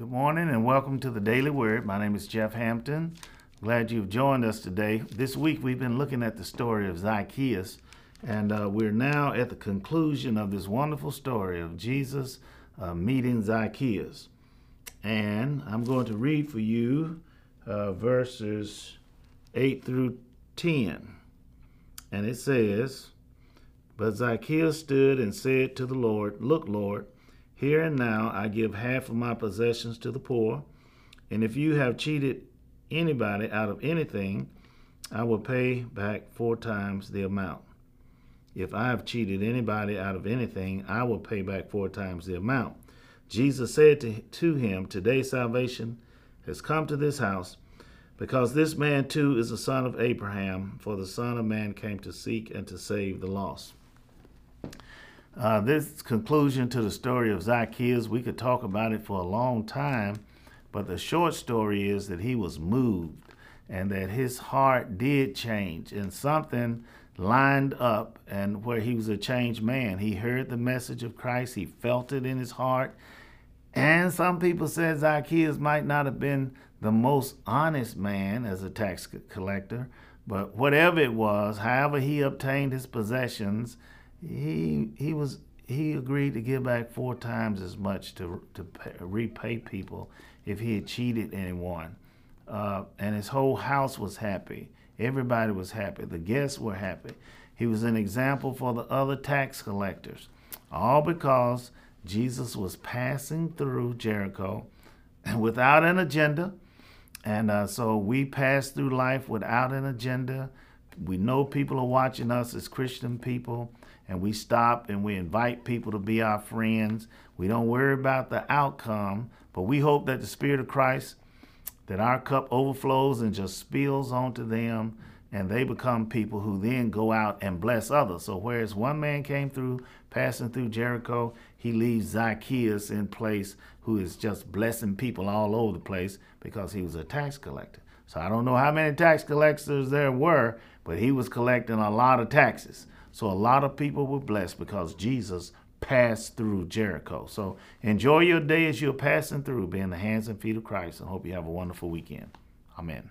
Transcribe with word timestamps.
Good 0.00 0.10
morning 0.10 0.48
and 0.48 0.64
welcome 0.64 0.98
to 1.00 1.10
the 1.10 1.20
Daily 1.20 1.50
Word. 1.50 1.84
My 1.84 1.98
name 1.98 2.14
is 2.14 2.26
Jeff 2.26 2.54
Hampton. 2.54 3.16
Glad 3.62 3.90
you've 3.90 4.08
joined 4.08 4.46
us 4.46 4.58
today. 4.58 5.02
This 5.14 5.36
week 5.36 5.62
we've 5.62 5.78
been 5.78 5.98
looking 5.98 6.22
at 6.22 6.38
the 6.38 6.44
story 6.46 6.88
of 6.88 6.98
Zacchaeus, 6.98 7.76
and 8.26 8.50
uh, 8.50 8.70
we're 8.70 8.92
now 8.92 9.34
at 9.34 9.50
the 9.50 9.56
conclusion 9.56 10.38
of 10.38 10.50
this 10.50 10.66
wonderful 10.66 11.10
story 11.10 11.60
of 11.60 11.76
Jesus 11.76 12.38
uh, 12.80 12.94
meeting 12.94 13.42
Zacchaeus. 13.42 14.30
And 15.04 15.62
I'm 15.66 15.84
going 15.84 16.06
to 16.06 16.16
read 16.16 16.50
for 16.50 16.60
you 16.60 17.20
uh, 17.66 17.92
verses 17.92 18.96
8 19.54 19.84
through 19.84 20.16
10. 20.56 21.14
And 22.10 22.24
it 22.24 22.38
says, 22.38 23.08
But 23.98 24.16
Zacchaeus 24.16 24.80
stood 24.80 25.20
and 25.20 25.34
said 25.34 25.76
to 25.76 25.84
the 25.84 25.92
Lord, 25.92 26.40
Look, 26.40 26.66
Lord, 26.66 27.04
here 27.60 27.82
and 27.82 27.96
now 27.96 28.32
I 28.34 28.48
give 28.48 28.74
half 28.74 29.10
of 29.10 29.14
my 29.14 29.34
possessions 29.34 29.98
to 29.98 30.10
the 30.10 30.18
poor, 30.18 30.64
and 31.30 31.44
if 31.44 31.56
you 31.56 31.74
have 31.74 31.98
cheated 31.98 32.46
anybody 32.90 33.50
out 33.50 33.68
of 33.68 33.84
anything, 33.84 34.48
I 35.12 35.24
will 35.24 35.38
pay 35.38 35.80
back 35.80 36.32
four 36.32 36.56
times 36.56 37.10
the 37.10 37.22
amount. 37.22 37.60
If 38.54 38.72
I 38.72 38.86
have 38.86 39.04
cheated 39.04 39.42
anybody 39.42 39.98
out 39.98 40.16
of 40.16 40.26
anything, 40.26 40.86
I 40.88 41.02
will 41.02 41.18
pay 41.18 41.42
back 41.42 41.68
four 41.68 41.90
times 41.90 42.24
the 42.24 42.34
amount. 42.34 42.76
Jesus 43.28 43.74
said 43.74 44.00
to, 44.00 44.22
to 44.22 44.54
him, 44.54 44.86
Today 44.86 45.22
salvation 45.22 45.98
has 46.46 46.62
come 46.62 46.86
to 46.86 46.96
this 46.96 47.18
house, 47.18 47.58
because 48.16 48.54
this 48.54 48.74
man 48.74 49.06
too 49.06 49.36
is 49.36 49.50
a 49.50 49.58
son 49.58 49.84
of 49.84 50.00
Abraham, 50.00 50.78
for 50.80 50.96
the 50.96 51.06
Son 51.06 51.36
of 51.36 51.44
Man 51.44 51.74
came 51.74 51.98
to 52.00 52.12
seek 52.12 52.54
and 52.54 52.66
to 52.68 52.78
save 52.78 53.20
the 53.20 53.26
lost. 53.26 53.74
Uh, 55.36 55.60
this 55.60 56.02
conclusion 56.02 56.68
to 56.68 56.82
the 56.82 56.90
story 56.90 57.30
of 57.32 57.42
Zacchaeus, 57.42 58.08
we 58.08 58.20
could 58.20 58.36
talk 58.36 58.62
about 58.62 58.92
it 58.92 59.04
for 59.04 59.20
a 59.20 59.24
long 59.24 59.64
time, 59.64 60.16
but 60.72 60.88
the 60.88 60.98
short 60.98 61.34
story 61.34 61.88
is 61.88 62.08
that 62.08 62.20
he 62.20 62.34
was 62.34 62.58
moved 62.58 63.34
and 63.68 63.90
that 63.90 64.10
his 64.10 64.38
heart 64.38 64.98
did 64.98 65.36
change 65.36 65.92
and 65.92 66.12
something 66.12 66.84
lined 67.16 67.74
up 67.74 68.18
and 68.26 68.64
where 68.64 68.80
he 68.80 68.94
was 68.94 69.08
a 69.08 69.16
changed 69.16 69.62
man. 69.62 69.98
He 69.98 70.14
heard 70.14 70.48
the 70.48 70.56
message 70.56 71.04
of 71.04 71.16
Christ, 71.16 71.54
he 71.54 71.66
felt 71.66 72.12
it 72.12 72.26
in 72.26 72.38
his 72.38 72.52
heart. 72.52 72.96
And 73.72 74.12
some 74.12 74.40
people 74.40 74.66
said 74.66 74.98
Zacchaeus 74.98 75.58
might 75.58 75.86
not 75.86 76.06
have 76.06 76.18
been 76.18 76.56
the 76.80 76.90
most 76.90 77.36
honest 77.46 77.96
man 77.96 78.44
as 78.44 78.64
a 78.64 78.70
tax 78.70 79.06
collector, 79.28 79.88
but 80.26 80.56
whatever 80.56 80.98
it 80.98 81.14
was, 81.14 81.58
however 81.58 82.00
he 82.00 82.20
obtained 82.20 82.72
his 82.72 82.86
possessions, 82.86 83.76
he 84.26 84.90
he 84.96 85.12
was 85.12 85.38
he 85.66 85.92
agreed 85.92 86.34
to 86.34 86.40
give 86.40 86.64
back 86.64 86.90
four 86.90 87.14
times 87.14 87.62
as 87.62 87.76
much 87.76 88.14
to 88.16 88.42
to 88.54 88.64
pay, 88.64 88.92
repay 89.00 89.58
people 89.58 90.10
if 90.44 90.60
he 90.60 90.74
had 90.74 90.86
cheated 90.86 91.32
anyone, 91.34 91.96
uh, 92.48 92.84
and 92.98 93.14
his 93.14 93.28
whole 93.28 93.56
house 93.56 93.98
was 93.98 94.16
happy. 94.16 94.68
Everybody 94.98 95.52
was 95.52 95.72
happy. 95.72 96.04
The 96.04 96.18
guests 96.18 96.58
were 96.58 96.74
happy. 96.74 97.14
He 97.54 97.66
was 97.66 97.82
an 97.82 97.96
example 97.96 98.54
for 98.54 98.74
the 98.74 98.82
other 98.84 99.16
tax 99.16 99.62
collectors, 99.62 100.28
all 100.70 101.02
because 101.02 101.70
Jesus 102.04 102.56
was 102.56 102.76
passing 102.76 103.52
through 103.52 103.94
Jericho 103.94 104.66
without 105.38 105.84
an 105.84 105.98
agenda. 105.98 106.54
And 107.24 107.50
uh, 107.50 107.66
so 107.66 107.98
we 107.98 108.24
pass 108.24 108.70
through 108.70 108.96
life 108.96 109.28
without 109.28 109.72
an 109.72 109.84
agenda. 109.84 110.50
We 111.04 111.16
know 111.16 111.44
people 111.44 111.78
are 111.78 111.86
watching 111.86 112.30
us 112.30 112.54
as 112.54 112.68
Christian 112.68 113.18
people 113.18 113.70
and 114.10 114.20
we 114.20 114.32
stop 114.32 114.90
and 114.90 115.04
we 115.04 115.14
invite 115.14 115.64
people 115.64 115.92
to 115.92 115.98
be 115.98 116.20
our 116.20 116.40
friends. 116.40 117.06
We 117.36 117.46
don't 117.46 117.68
worry 117.68 117.94
about 117.94 118.28
the 118.28 118.44
outcome, 118.52 119.30
but 119.52 119.62
we 119.62 119.78
hope 119.78 120.06
that 120.06 120.20
the 120.20 120.26
Spirit 120.26 120.58
of 120.58 120.66
Christ, 120.66 121.14
that 121.86 122.00
our 122.00 122.20
cup 122.20 122.48
overflows 122.50 123.20
and 123.20 123.32
just 123.32 123.56
spills 123.56 124.10
onto 124.10 124.44
them, 124.44 124.98
and 125.32 125.48
they 125.48 125.62
become 125.62 126.08
people 126.08 126.40
who 126.40 126.58
then 126.58 126.90
go 126.90 127.12
out 127.12 127.38
and 127.40 127.60
bless 127.60 127.92
others. 127.92 128.24
So, 128.24 128.36
whereas 128.36 128.74
one 128.74 128.98
man 128.98 129.22
came 129.22 129.48
through, 129.48 129.84
passing 130.10 130.50
through 130.50 130.70
Jericho, 130.70 131.32
he 131.56 131.72
leaves 131.72 132.08
Zacchaeus 132.08 132.90
in 132.90 133.06
place, 133.06 133.54
who 133.82 133.98
is 133.98 134.16
just 134.16 134.50
blessing 134.50 134.96
people 134.96 135.28
all 135.28 135.54
over 135.54 135.74
the 135.74 135.84
place 135.84 136.18
because 136.40 136.72
he 136.72 136.82
was 136.82 136.96
a 136.96 137.04
tax 137.04 137.38
collector. 137.38 137.80
So, 138.10 138.18
I 138.18 138.28
don't 138.28 138.44
know 138.44 138.56
how 138.56 138.72
many 138.72 138.96
tax 138.96 139.22
collectors 139.22 139.90
there 139.90 140.10
were, 140.10 140.58
but 140.82 140.98
he 140.98 141.12
was 141.12 141.28
collecting 141.28 141.78
a 141.78 141.90
lot 141.90 142.18
of 142.18 142.28
taxes. 142.28 142.88
So 143.12 143.28
a 143.28 143.32
lot 143.32 143.62
of 143.62 143.76
people 143.76 144.08
were 144.08 144.18
blessed 144.18 144.58
because 144.58 144.94
Jesus 144.94 145.52
passed 145.80 146.36
through 146.36 146.66
Jericho. 146.66 147.26
So 147.28 147.56
enjoy 147.82 148.20
your 148.20 148.40
day 148.40 148.66
as 148.66 148.80
you're 148.80 148.92
passing 148.92 149.44
through, 149.44 149.68
be 149.68 149.78
in 149.78 149.90
the 149.90 149.96
hands 149.96 150.26
and 150.26 150.40
feet 150.40 150.56
of 150.56 150.64
Christ, 150.64 150.98
and 150.98 151.08
hope 151.08 151.24
you 151.24 151.34
have 151.34 151.46
a 151.46 151.50
wonderful 151.50 151.88
weekend. 151.88 152.36
Amen. 152.76 153.10